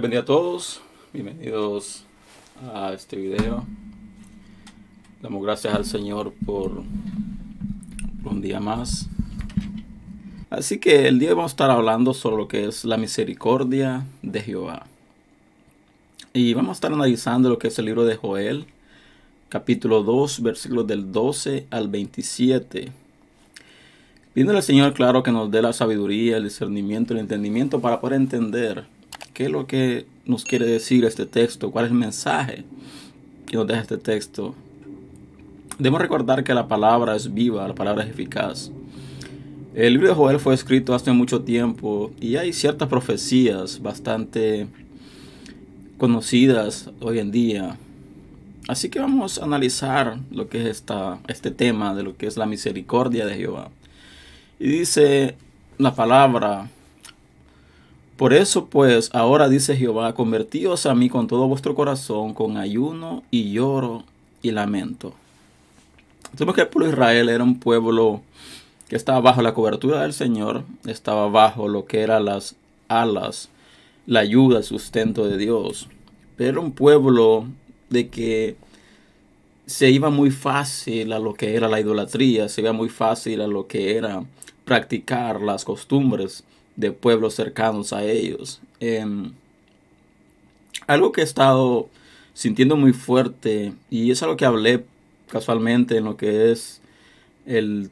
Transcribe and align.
Les 0.00 0.16
a 0.16 0.24
todos. 0.24 0.80
Bienvenidos 1.12 2.04
a 2.72 2.92
este 2.92 3.16
video. 3.16 3.64
Damos 5.20 5.42
gracias 5.42 5.74
al 5.74 5.84
Señor 5.84 6.32
por, 6.46 6.84
un 8.24 8.40
día 8.40 8.60
más. 8.60 9.08
Así 10.50 10.78
que 10.78 11.08
el 11.08 11.18
día 11.18 11.30
vamos 11.30 11.50
a 11.50 11.54
estar 11.54 11.70
hablando 11.72 12.14
sobre 12.14 12.36
lo 12.36 12.46
que 12.46 12.66
es 12.66 12.84
la 12.84 12.96
misericordia 12.96 14.04
de 14.22 14.40
Jehová. 14.40 14.86
Y 16.32 16.54
vamos 16.54 16.70
a 16.70 16.74
estar 16.74 16.92
analizando 16.92 17.48
lo 17.48 17.58
que 17.58 17.66
es 17.66 17.78
el 17.80 17.86
libro 17.86 18.04
de 18.04 18.14
Joel, 18.14 18.66
capítulo 19.48 20.04
2, 20.04 20.42
versículos 20.42 20.86
del 20.86 21.10
12 21.10 21.66
al 21.70 21.88
27. 21.88 22.92
Pidiéndole 24.32 24.58
al 24.58 24.64
Señor, 24.64 24.94
claro, 24.94 25.24
que 25.24 25.32
nos 25.32 25.50
dé 25.50 25.60
la 25.60 25.72
sabiduría, 25.72 26.36
el 26.36 26.44
discernimiento, 26.44 27.14
el 27.14 27.20
entendimiento 27.20 27.80
para 27.80 28.00
poder 28.00 28.20
entender 28.20 28.86
qué 29.38 29.44
es 29.44 29.52
lo 29.52 29.68
que 29.68 30.04
nos 30.26 30.44
quiere 30.44 30.66
decir 30.66 31.04
este 31.04 31.24
texto, 31.24 31.70
cuál 31.70 31.84
es 31.84 31.92
el 31.92 31.96
mensaje 31.96 32.64
que 33.46 33.56
nos 33.56 33.68
deja 33.68 33.82
este 33.82 33.96
texto. 33.96 34.52
Debemos 35.78 36.00
recordar 36.00 36.42
que 36.42 36.52
la 36.52 36.66
palabra 36.66 37.14
es 37.14 37.32
viva, 37.32 37.68
la 37.68 37.74
palabra 37.76 38.02
es 38.02 38.10
eficaz. 38.10 38.72
El 39.76 39.92
libro 39.92 40.08
de 40.08 40.14
Joel 40.14 40.40
fue 40.40 40.54
escrito 40.54 40.92
hace 40.92 41.12
mucho 41.12 41.42
tiempo 41.42 42.10
y 42.20 42.34
hay 42.34 42.52
ciertas 42.52 42.88
profecías 42.88 43.80
bastante 43.80 44.66
conocidas 45.98 46.90
hoy 46.98 47.20
en 47.20 47.30
día. 47.30 47.76
Así 48.66 48.88
que 48.88 48.98
vamos 48.98 49.38
a 49.38 49.44
analizar 49.44 50.18
lo 50.32 50.48
que 50.48 50.62
es 50.62 50.66
esta, 50.66 51.20
este 51.28 51.52
tema 51.52 51.94
de 51.94 52.02
lo 52.02 52.16
que 52.16 52.26
es 52.26 52.36
la 52.36 52.46
misericordia 52.46 53.24
de 53.24 53.36
Jehová. 53.36 53.70
Y 54.58 54.66
dice 54.66 55.36
la 55.78 55.94
palabra, 55.94 56.68
por 58.18 58.34
eso 58.34 58.66
pues 58.66 59.10
ahora 59.14 59.48
dice 59.48 59.76
Jehová, 59.76 60.12
convertíos 60.12 60.86
a 60.86 60.94
mí 60.96 61.08
con 61.08 61.28
todo 61.28 61.46
vuestro 61.46 61.76
corazón, 61.76 62.34
con 62.34 62.56
ayuno 62.56 63.22
y 63.30 63.52
lloro 63.52 64.02
y 64.42 64.50
lamento. 64.50 65.14
Sabemos 66.32 66.56
que 66.56 66.62
el 66.62 66.68
pueblo 66.68 66.88
de 66.88 66.94
Israel 66.94 67.28
era 67.28 67.44
un 67.44 67.60
pueblo 67.60 68.22
que 68.88 68.96
estaba 68.96 69.20
bajo 69.20 69.40
la 69.40 69.54
cobertura 69.54 70.02
del 70.02 70.12
Señor, 70.12 70.64
estaba 70.84 71.28
bajo 71.28 71.68
lo 71.68 71.86
que 71.86 72.00
eran 72.00 72.24
las 72.24 72.56
alas, 72.88 73.50
la 74.04 74.20
ayuda, 74.20 74.58
el 74.58 74.64
sustento 74.64 75.24
de 75.28 75.36
Dios. 75.36 75.88
Pero 76.36 76.50
era 76.50 76.60
un 76.60 76.72
pueblo 76.72 77.46
de 77.88 78.08
que 78.08 78.56
se 79.66 79.90
iba 79.90 80.10
muy 80.10 80.32
fácil 80.32 81.12
a 81.12 81.20
lo 81.20 81.34
que 81.34 81.54
era 81.54 81.68
la 81.68 81.78
idolatría, 81.78 82.48
se 82.48 82.62
iba 82.62 82.72
muy 82.72 82.88
fácil 82.88 83.42
a 83.42 83.46
lo 83.46 83.68
que 83.68 83.96
era 83.96 84.24
practicar 84.64 85.40
las 85.40 85.64
costumbres 85.64 86.42
de 86.78 86.92
pueblos 86.92 87.34
cercanos 87.34 87.92
a 87.92 88.04
ellos. 88.04 88.60
Em, 88.78 89.32
algo 90.86 91.10
que 91.10 91.20
he 91.20 91.24
estado 91.24 91.88
sintiendo 92.34 92.76
muy 92.76 92.92
fuerte 92.92 93.74
y 93.90 94.12
es 94.12 94.22
algo 94.22 94.36
que 94.36 94.46
hablé 94.46 94.84
casualmente 95.28 95.96
en 95.96 96.04
lo 96.04 96.16
que 96.16 96.52
es 96.52 96.80
el, 97.46 97.90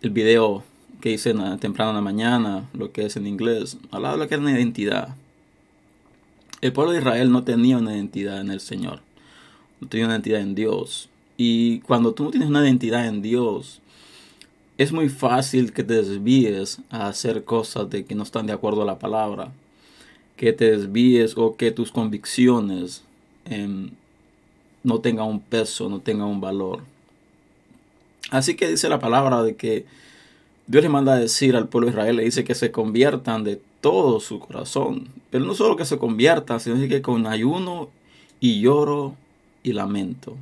el 0.00 0.10
video 0.10 0.64
que 1.02 1.12
hice 1.12 1.34
temprano 1.60 1.90
en 1.90 1.96
la 1.96 2.00
mañana, 2.00 2.68
lo 2.72 2.92
que 2.92 3.04
es 3.04 3.16
en 3.16 3.26
inglés, 3.26 3.76
hablaba 3.90 4.14
de 4.14 4.20
lo 4.20 4.28
que 4.28 4.34
era 4.34 4.42
una 4.42 4.58
identidad. 4.58 5.14
El 6.62 6.72
pueblo 6.72 6.92
de 6.92 7.00
Israel 7.00 7.30
no 7.30 7.44
tenía 7.44 7.76
una 7.76 7.94
identidad 7.94 8.40
en 8.40 8.50
el 8.50 8.60
Señor, 8.60 9.00
no 9.80 9.88
tenía 9.88 10.06
una 10.06 10.14
identidad 10.14 10.40
en 10.40 10.54
Dios. 10.54 11.10
Y 11.36 11.80
cuando 11.80 12.14
tú 12.14 12.24
no 12.24 12.30
tienes 12.30 12.48
una 12.48 12.64
identidad 12.64 13.06
en 13.06 13.20
Dios, 13.20 13.82
es 14.78 14.92
muy 14.92 15.08
fácil 15.08 15.72
que 15.72 15.84
te 15.84 15.94
desvíes 15.94 16.80
a 16.90 17.08
hacer 17.08 17.44
cosas 17.44 17.88
de 17.90 18.04
que 18.04 18.14
no 18.14 18.24
están 18.24 18.46
de 18.46 18.52
acuerdo 18.52 18.82
a 18.82 18.86
la 18.86 18.98
palabra, 18.98 19.52
que 20.36 20.52
te 20.52 20.70
desvíes 20.70 21.36
o 21.36 21.56
que 21.56 21.70
tus 21.70 21.92
convicciones 21.92 23.02
em, 23.44 23.90
no 24.82 25.00
tengan 25.00 25.26
un 25.26 25.40
peso, 25.40 25.88
no 25.88 26.00
tengan 26.00 26.26
un 26.26 26.40
valor. 26.40 26.80
Así 28.30 28.56
que 28.56 28.68
dice 28.68 28.88
la 28.88 28.98
palabra 28.98 29.42
de 29.42 29.54
que 29.54 29.86
Dios 30.66 30.82
le 30.82 30.88
manda 30.88 31.14
a 31.14 31.18
decir 31.18 31.56
al 31.56 31.68
pueblo 31.68 31.86
de 31.86 31.92
Israel, 31.92 32.16
le 32.16 32.24
dice 32.24 32.42
que 32.42 32.54
se 32.54 32.72
conviertan 32.72 33.44
de 33.44 33.60
todo 33.80 34.18
su 34.18 34.40
corazón, 34.40 35.08
pero 35.30 35.44
no 35.44 35.54
solo 35.54 35.76
que 35.76 35.84
se 35.84 35.98
conviertan, 35.98 36.58
sino 36.58 36.76
que 36.88 37.02
con 37.02 37.26
ayuno 37.26 37.90
y 38.40 38.60
lloro 38.60 39.14
y 39.62 39.72
lamento. 39.72 40.36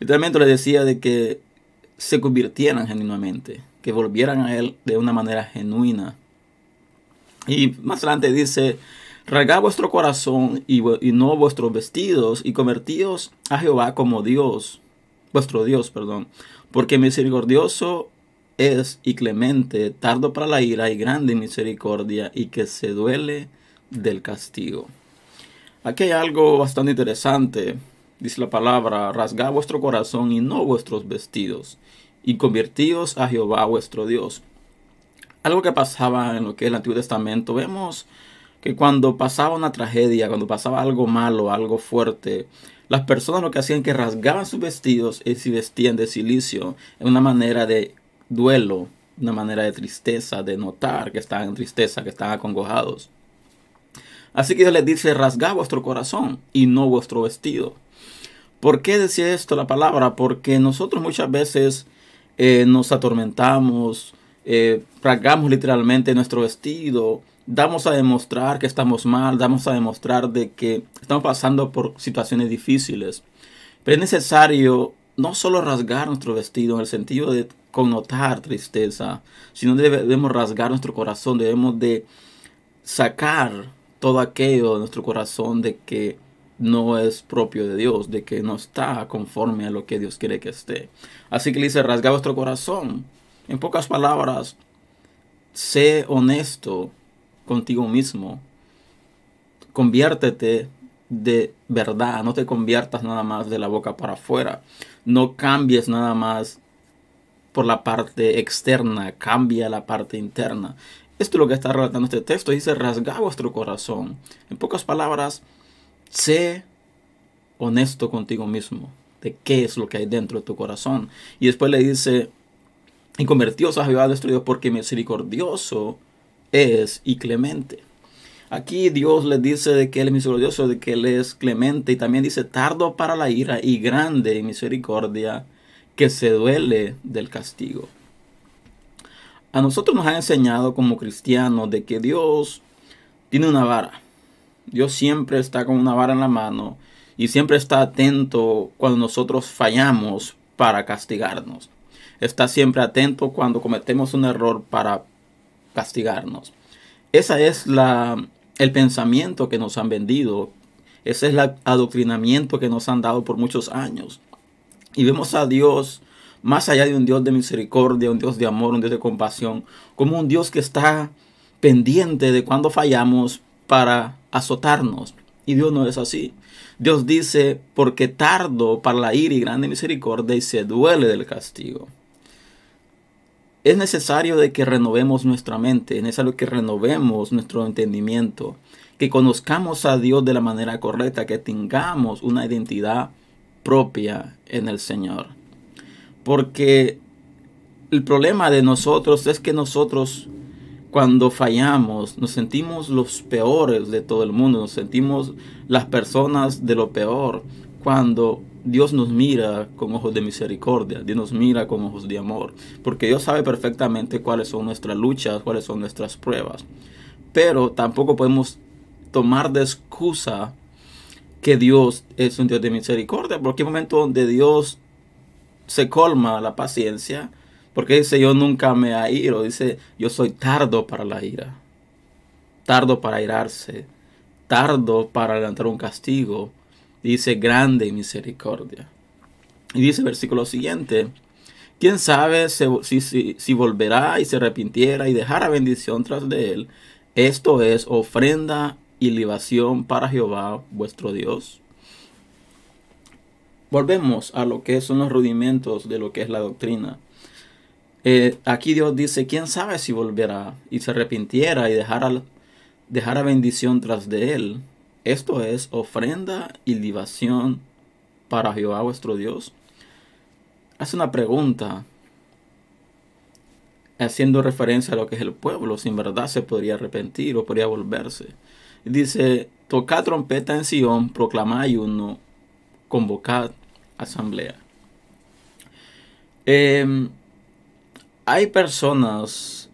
Literalmente 0.00 0.38
le 0.38 0.46
decía 0.46 0.84
de 0.84 0.98
que 0.98 1.40
se 1.96 2.20
convirtieran 2.20 2.86
genuinamente, 2.86 3.60
que 3.84 3.92
volvieran 3.92 4.40
a 4.40 4.56
Él 4.56 4.76
de 4.86 4.96
una 4.96 5.12
manera 5.12 5.44
genuina. 5.44 6.16
Y 7.46 7.74
más 7.82 7.98
adelante 7.98 8.32
dice, 8.32 8.78
rasgad 9.26 9.60
vuestro 9.60 9.90
corazón 9.90 10.64
y, 10.66 10.82
y, 11.06 11.12
no 11.12 11.36
vuestros 11.36 11.70
vestidos 11.70 12.40
y 12.42 12.54
convertíos 12.54 13.30
a 13.50 13.58
Jehová 13.58 13.94
como 13.94 14.22
Dios, 14.22 14.80
vuestro 15.34 15.64
Dios, 15.64 15.90
perdón, 15.90 16.28
porque 16.70 16.96
misericordioso 16.96 18.08
es 18.56 19.00
y 19.02 19.16
clemente, 19.16 19.90
tardo 19.90 20.32
para 20.32 20.46
la 20.46 20.62
ira 20.62 20.88
y 20.90 20.96
grande 20.96 21.34
misericordia 21.34 22.32
y 22.34 22.46
que 22.46 22.66
se 22.66 22.88
duele 22.88 23.48
del 23.90 24.22
castigo. 24.22 24.88
Aquí 25.82 26.04
hay 26.04 26.12
algo 26.12 26.56
bastante 26.56 26.92
interesante 26.92 27.76
dice 28.24 28.40
la 28.40 28.48
palabra, 28.48 29.12
rasgad 29.12 29.52
vuestro 29.52 29.80
corazón 29.80 30.32
y 30.32 30.40
no 30.40 30.64
vuestros 30.64 31.06
vestidos, 31.06 31.76
y 32.24 32.36
convertíos 32.36 33.18
a 33.18 33.28
Jehová 33.28 33.64
vuestro 33.66 34.06
Dios. 34.06 34.42
Algo 35.42 35.62
que 35.62 35.72
pasaba 35.72 36.36
en 36.36 36.44
lo 36.44 36.56
que 36.56 36.64
es 36.64 36.68
el 36.68 36.74
Antiguo 36.74 36.96
Testamento, 36.96 37.54
vemos 37.54 38.06
que 38.62 38.74
cuando 38.74 39.18
pasaba 39.18 39.54
una 39.54 39.72
tragedia, 39.72 40.28
cuando 40.28 40.46
pasaba 40.46 40.80
algo 40.80 41.06
malo, 41.06 41.52
algo 41.52 41.76
fuerte, 41.76 42.48
las 42.88 43.02
personas 43.02 43.42
lo 43.42 43.50
que 43.50 43.58
hacían 43.58 43.82
que 43.82 43.92
rasgaban 43.92 44.46
sus 44.46 44.60
vestidos 44.60 45.20
y 45.24 45.34
se 45.34 45.50
vestían 45.50 45.96
de 45.96 46.06
silicio 46.06 46.76
en 46.98 47.08
una 47.08 47.20
manera 47.20 47.66
de 47.66 47.94
duelo, 48.30 48.88
una 49.20 49.32
manera 49.32 49.62
de 49.64 49.72
tristeza, 49.72 50.42
de 50.42 50.56
notar 50.56 51.12
que 51.12 51.18
estaban 51.18 51.48
en 51.48 51.54
tristeza, 51.54 52.02
que 52.02 52.10
estaban 52.10 52.34
acongojados. 52.34 53.10
Así 54.32 54.54
que 54.54 54.62
Dios 54.62 54.72
les 54.72 54.84
dice, 54.84 55.14
rasgad 55.14 55.54
vuestro 55.54 55.82
corazón 55.82 56.38
y 56.52 56.66
no 56.66 56.88
vuestro 56.88 57.22
vestido. 57.22 57.74
¿Por 58.60 58.80
qué 58.82 58.98
decía 58.98 59.32
esto 59.32 59.56
la 59.56 59.66
palabra? 59.66 60.16
Porque 60.16 60.58
nosotros 60.58 61.02
muchas 61.02 61.30
veces 61.30 61.86
eh, 62.38 62.64
nos 62.66 62.92
atormentamos, 62.92 64.14
eh, 64.44 64.82
literalmente 65.48 66.14
nuestro 66.14 66.42
vestido, 66.42 67.22
damos 67.46 67.86
a 67.86 67.92
demostrar 67.92 68.58
que 68.58 68.66
estamos 68.66 69.06
mal, 69.06 69.38
damos 69.38 69.66
a 69.68 69.72
demostrar 69.72 70.30
de 70.30 70.50
que 70.50 70.84
estamos 71.00 71.22
pasando 71.22 71.70
por 71.70 71.94
situaciones 71.98 72.48
difíciles. 72.48 73.22
Pero 73.82 73.96
es 73.96 74.00
necesario 74.00 74.94
no 75.16 75.34
solo 75.34 75.60
rasgar 75.60 76.08
nuestro 76.08 76.34
vestido 76.34 76.74
en 76.76 76.80
el 76.80 76.86
sentido 76.86 77.32
de 77.32 77.48
connotar 77.70 78.40
tristeza, 78.40 79.22
sino 79.52 79.74
debemos 79.74 80.32
rasgar 80.32 80.70
nuestro 80.70 80.94
corazón, 80.94 81.38
debemos 81.38 81.78
de 81.78 82.04
sacar 82.82 83.72
todo 84.00 84.20
aquello 84.20 84.74
de 84.74 84.80
nuestro 84.80 85.02
corazón 85.02 85.62
de 85.62 85.76
que 85.84 86.18
no 86.64 86.98
es 86.98 87.20
propio 87.22 87.68
de 87.68 87.76
Dios, 87.76 88.10
de 88.10 88.24
que 88.24 88.42
no 88.42 88.56
está 88.56 89.06
conforme 89.06 89.66
a 89.66 89.70
lo 89.70 89.84
que 89.84 89.98
Dios 89.98 90.16
quiere 90.16 90.40
que 90.40 90.48
esté. 90.48 90.88
Así 91.28 91.52
que 91.52 91.60
le 91.60 91.66
dice, 91.66 91.82
rasga 91.82 92.10
vuestro 92.10 92.34
corazón. 92.34 93.04
En 93.48 93.58
pocas 93.58 93.86
palabras, 93.86 94.56
sé 95.52 96.06
honesto 96.08 96.90
contigo 97.44 97.86
mismo. 97.86 98.40
Conviértete 99.74 100.68
de 101.10 101.52
verdad, 101.68 102.24
no 102.24 102.32
te 102.32 102.46
conviertas 102.46 103.02
nada 103.02 103.22
más 103.22 103.50
de 103.50 103.58
la 103.58 103.68
boca 103.68 103.98
para 103.98 104.14
afuera. 104.14 104.62
No 105.04 105.34
cambies 105.36 105.86
nada 105.88 106.14
más 106.14 106.60
por 107.52 107.66
la 107.66 107.84
parte 107.84 108.40
externa, 108.40 109.12
cambia 109.12 109.68
la 109.68 109.84
parte 109.84 110.16
interna. 110.16 110.76
Esto 111.18 111.36
es 111.36 111.40
lo 111.40 111.46
que 111.46 111.54
está 111.54 111.74
relatando 111.74 112.06
este 112.06 112.22
texto. 112.22 112.52
Dice, 112.52 112.74
rasga 112.74 113.20
vuestro 113.20 113.52
corazón. 113.52 114.16
En 114.48 114.56
pocas 114.56 114.82
palabras, 114.82 115.42
sé 116.14 116.62
honesto 117.58 118.10
contigo 118.10 118.46
mismo 118.46 118.90
de 119.20 119.36
qué 119.42 119.64
es 119.64 119.76
lo 119.76 119.88
que 119.88 119.98
hay 119.98 120.06
dentro 120.06 120.38
de 120.40 120.46
tu 120.46 120.56
corazón. 120.56 121.08
Y 121.40 121.46
después 121.46 121.70
le 121.70 121.78
dice, 121.78 122.30
y 123.18 123.24
convertíos 123.24 123.78
a 123.78 123.84
Jehová 123.84 124.08
destruido 124.08 124.44
porque 124.44 124.70
misericordioso 124.70 125.98
es 126.52 127.00
y 127.04 127.16
clemente. 127.16 127.80
Aquí 128.50 128.90
Dios 128.90 129.24
le 129.24 129.38
dice 129.38 129.70
de 129.70 129.90
que 129.90 130.02
Él 130.02 130.08
es 130.08 130.14
misericordioso, 130.14 130.68
de 130.68 130.78
que 130.78 130.92
Él 130.92 131.06
es 131.06 131.34
clemente 131.34 131.92
y 131.92 131.96
también 131.96 132.22
dice 132.22 132.44
tardo 132.44 132.94
para 132.96 133.16
la 133.16 133.30
ira 133.30 133.58
y 133.60 133.78
grande 133.78 134.38
en 134.38 134.46
misericordia 134.46 135.44
que 135.96 136.10
se 136.10 136.30
duele 136.30 136.94
del 137.02 137.30
castigo. 137.30 137.88
A 139.52 139.62
nosotros 139.62 139.96
nos 139.96 140.06
ha 140.06 140.16
enseñado 140.16 140.74
como 140.74 140.96
cristianos 140.96 141.70
de 141.70 141.84
que 141.84 141.98
Dios 142.00 142.60
tiene 143.30 143.48
una 143.48 143.64
vara 143.64 144.03
Dios 144.66 144.92
siempre 144.92 145.38
está 145.38 145.64
con 145.64 145.76
una 145.76 145.94
vara 145.94 146.12
en 146.12 146.20
la 146.20 146.28
mano 146.28 146.76
y 147.16 147.28
siempre 147.28 147.56
está 147.56 147.80
atento 147.80 148.70
cuando 148.76 148.98
nosotros 148.98 149.46
fallamos 149.46 150.36
para 150.56 150.84
castigarnos. 150.84 151.70
Está 152.20 152.48
siempre 152.48 152.82
atento 152.82 153.30
cuando 153.30 153.60
cometemos 153.60 154.14
un 154.14 154.24
error 154.24 154.62
para 154.68 155.02
castigarnos. 155.74 156.52
Esa 157.12 157.40
es 157.40 157.66
la, 157.66 158.24
el 158.58 158.72
pensamiento 158.72 159.48
que 159.48 159.58
nos 159.58 159.78
han 159.78 159.88
vendido. 159.88 160.50
Ese 161.04 161.28
es 161.28 161.34
el 161.34 161.52
adoctrinamiento 161.64 162.58
que 162.58 162.68
nos 162.68 162.88
han 162.88 163.02
dado 163.02 163.24
por 163.24 163.36
muchos 163.36 163.68
años. 163.68 164.20
Y 164.94 165.04
vemos 165.04 165.34
a 165.34 165.46
Dios 165.46 166.00
más 166.42 166.68
allá 166.68 166.84
de 166.84 166.94
un 166.94 167.06
Dios 167.06 167.24
de 167.24 167.32
misericordia, 167.32 168.10
un 168.10 168.18
Dios 168.18 168.38
de 168.38 168.46
amor, 168.46 168.74
un 168.74 168.80
Dios 168.80 168.90
de 168.90 168.98
compasión, 168.98 169.64
como 169.96 170.18
un 170.20 170.28
Dios 170.28 170.50
que 170.50 170.58
está 170.58 171.10
pendiente 171.60 172.32
de 172.32 172.44
cuando 172.44 172.68
fallamos 172.68 173.40
para 173.66 174.16
azotarnos. 174.30 175.14
Y 175.46 175.54
Dios 175.54 175.72
no 175.72 175.86
es 175.86 175.98
así. 175.98 176.32
Dios 176.78 177.06
dice, 177.06 177.60
porque 177.74 178.08
tardo 178.08 178.80
para 178.80 178.98
la 178.98 179.14
ira 179.14 179.34
y 179.34 179.40
grande 179.40 179.68
misericordia 179.68 180.34
y 180.34 180.40
se 180.40 180.64
duele 180.64 181.06
del 181.06 181.26
castigo. 181.26 181.88
Es 183.62 183.76
necesario 183.76 184.36
de 184.36 184.52
que 184.52 184.64
renovemos 184.64 185.24
nuestra 185.24 185.56
mente, 185.56 185.96
es 185.96 186.02
necesario 186.02 186.36
que 186.36 186.46
renovemos 186.46 187.32
nuestro 187.32 187.64
entendimiento, 187.64 188.56
que 188.98 189.08
conozcamos 189.08 189.86
a 189.86 189.98
Dios 189.98 190.24
de 190.24 190.34
la 190.34 190.40
manera 190.40 190.80
correcta, 190.80 191.26
que 191.26 191.38
tengamos 191.38 192.22
una 192.22 192.44
identidad 192.44 193.10
propia 193.62 194.36
en 194.46 194.68
el 194.68 194.78
Señor. 194.78 195.28
Porque 196.24 196.98
el 197.90 198.02
problema 198.02 198.50
de 198.50 198.62
nosotros 198.62 199.26
es 199.26 199.40
que 199.40 199.52
nosotros 199.52 200.28
cuando 200.94 201.32
fallamos 201.32 202.18
nos 202.18 202.30
sentimos 202.30 202.88
los 202.88 203.22
peores 203.22 203.90
de 203.90 204.00
todo 204.00 204.22
el 204.22 204.30
mundo, 204.30 204.60
nos 204.60 204.70
sentimos 204.70 205.32
las 205.66 205.86
personas 205.86 206.66
de 206.66 206.76
lo 206.76 206.90
peor 206.90 207.42
cuando 207.82 208.42
Dios 208.62 208.92
nos 208.92 209.08
mira 209.08 209.66
con 209.74 209.92
ojos 209.92 210.14
de 210.14 210.20
misericordia, 210.20 211.00
Dios 211.00 211.16
nos 211.16 211.32
mira 211.32 211.66
con 211.66 211.82
ojos 211.82 212.06
de 212.06 212.16
amor, 212.16 212.54
porque 212.84 213.08
Dios 213.08 213.24
sabe 213.24 213.42
perfectamente 213.42 214.22
cuáles 214.22 214.46
son 214.46 214.66
nuestras 214.66 214.96
luchas, 214.96 215.42
cuáles 215.42 215.64
son 215.64 215.80
nuestras 215.80 216.16
pruebas. 216.16 216.64
Pero 217.32 217.72
tampoco 217.72 218.14
podemos 218.14 218.58
tomar 219.10 219.50
de 219.50 219.62
excusa 219.62 220.54
que 221.42 221.56
Dios 221.56 222.04
es 222.16 222.38
un 222.38 222.46
Dios 222.46 222.60
de 222.60 222.70
misericordia, 222.70 223.40
porque 223.40 223.64
hay 223.64 223.66
momentos 223.66 223.98
donde 223.98 224.28
Dios 224.28 224.78
se 225.66 225.88
colma 225.88 226.40
la 226.40 226.54
paciencia, 226.54 227.32
porque 227.74 227.96
dice 227.96 228.20
yo 228.20 228.34
nunca 228.34 228.74
me 228.74 228.94
airo, 228.94 229.42
dice 229.42 229.78
yo 229.98 230.08
soy 230.08 230.30
tardo 230.30 230.86
para 230.86 231.04
la 231.04 231.24
ira, 231.24 231.54
tardo 232.64 233.00
para 233.00 233.20
irarse, 233.20 233.84
tardo 234.46 235.08
para 235.08 235.34
levantar 235.34 235.66
un 235.66 235.76
castigo, 235.76 236.50
dice 237.02 237.34
grande 237.34 237.92
misericordia. 237.92 238.88
Y 239.74 239.80
dice 239.80 240.02
versículo 240.02 240.46
siguiente, 240.46 241.08
quién 241.80 241.98
sabe 241.98 242.48
si, 242.48 243.00
si, 243.00 243.36
si 243.36 243.52
volverá 243.54 244.20
y 244.20 244.24
se 244.24 244.36
arrepintiera 244.36 245.08
y 245.08 245.12
dejara 245.12 245.48
bendición 245.48 246.04
tras 246.04 246.28
de 246.28 246.52
él, 246.52 246.68
esto 247.16 247.60
es 247.60 247.86
ofrenda 247.88 248.76
y 249.00 249.10
libación 249.10 249.84
para 249.84 250.08
Jehová 250.08 250.62
vuestro 250.70 251.12
Dios. 251.12 251.60
Volvemos 253.70 254.32
a 254.34 254.44
lo 254.44 254.62
que 254.62 254.80
son 254.80 255.00
los 255.00 255.10
rudimentos 255.10 255.88
de 255.88 255.98
lo 255.98 256.12
que 256.12 256.22
es 256.22 256.28
la 256.28 256.38
doctrina. 256.38 256.98
Eh, 258.04 258.38
aquí 258.44 258.74
Dios 258.74 258.94
dice, 258.94 259.26
¿quién 259.26 259.46
sabe 259.46 259.78
si 259.78 259.92
volverá 259.92 260.54
y 260.70 260.80
se 260.80 260.90
arrepintiera 260.90 261.70
y 261.70 261.74
dejara, 261.74 262.22
dejara 262.88 263.22
bendición 263.22 263.80
tras 263.80 264.08
de 264.10 264.34
él? 264.34 264.60
Esto 265.04 265.42
es 265.42 265.68
ofrenda 265.70 266.52
y 266.64 266.74
libación 266.74 267.60
para 268.28 268.52
Jehová 268.52 268.82
vuestro 268.82 269.16
Dios. 269.16 269.52
Hace 270.78 270.96
una 270.96 271.10
pregunta 271.12 271.84
haciendo 273.98 274.42
referencia 274.42 274.94
a 274.94 274.96
lo 274.96 275.06
que 275.06 275.16
es 275.16 275.22
el 275.22 275.32
pueblo, 275.32 275.78
si 275.78 275.88
en 275.88 275.96
verdad 275.96 276.26
se 276.26 276.42
podría 276.42 276.74
arrepentir 276.74 277.36
o 277.36 277.44
podría 277.44 277.66
volverse. 277.66 278.28
Dice, 278.84 279.48
tocad 279.68 280.04
trompeta 280.04 280.54
en 280.56 280.64
Sion, 280.64 281.08
proclamad 281.08 281.60
ayuno, 281.60 282.18
convocad 282.88 283.52
asamblea. 283.96 284.56
Em, 286.44 287.08
hay 288.26 288.46
personas, 288.48 289.68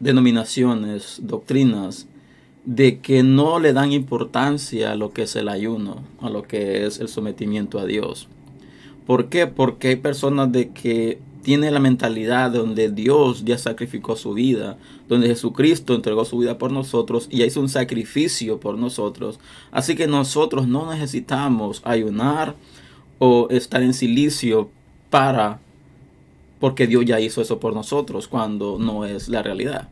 denominaciones, 0.00 1.20
doctrinas, 1.22 2.06
de 2.64 3.00
que 3.00 3.22
no 3.22 3.58
le 3.58 3.72
dan 3.72 3.92
importancia 3.92 4.92
a 4.92 4.94
lo 4.94 5.12
que 5.12 5.22
es 5.22 5.36
el 5.36 5.48
ayuno, 5.48 6.02
a 6.20 6.30
lo 6.30 6.42
que 6.42 6.86
es 6.86 6.98
el 6.98 7.08
sometimiento 7.08 7.78
a 7.78 7.84
Dios. 7.84 8.28
¿Por 9.06 9.28
qué? 9.28 9.46
Porque 9.46 9.88
hay 9.88 9.96
personas 9.96 10.50
de 10.50 10.70
que 10.70 11.18
tienen 11.42 11.74
la 11.74 11.80
mentalidad 11.80 12.50
donde 12.50 12.90
Dios 12.90 13.44
ya 13.44 13.58
sacrificó 13.58 14.16
su 14.16 14.32
vida, 14.32 14.78
donde 15.08 15.26
Jesucristo 15.26 15.94
entregó 15.94 16.24
su 16.24 16.38
vida 16.38 16.56
por 16.56 16.72
nosotros 16.72 17.28
y 17.30 17.42
hizo 17.42 17.60
un 17.60 17.68
sacrificio 17.68 18.58
por 18.58 18.78
nosotros. 18.78 19.38
Así 19.70 19.94
que 19.94 20.06
nosotros 20.06 20.66
no 20.66 20.90
necesitamos 20.90 21.82
ayunar, 21.84 22.54
o 23.18 23.48
estar 23.50 23.82
en 23.82 23.94
silicio 23.94 24.70
para 25.10 25.60
porque 26.64 26.86
Dios 26.86 27.04
ya 27.04 27.20
hizo 27.20 27.42
eso 27.42 27.60
por 27.60 27.74
nosotros 27.74 28.26
cuando 28.26 28.78
no 28.78 29.04
es 29.04 29.28
la 29.28 29.42
realidad. 29.42 29.90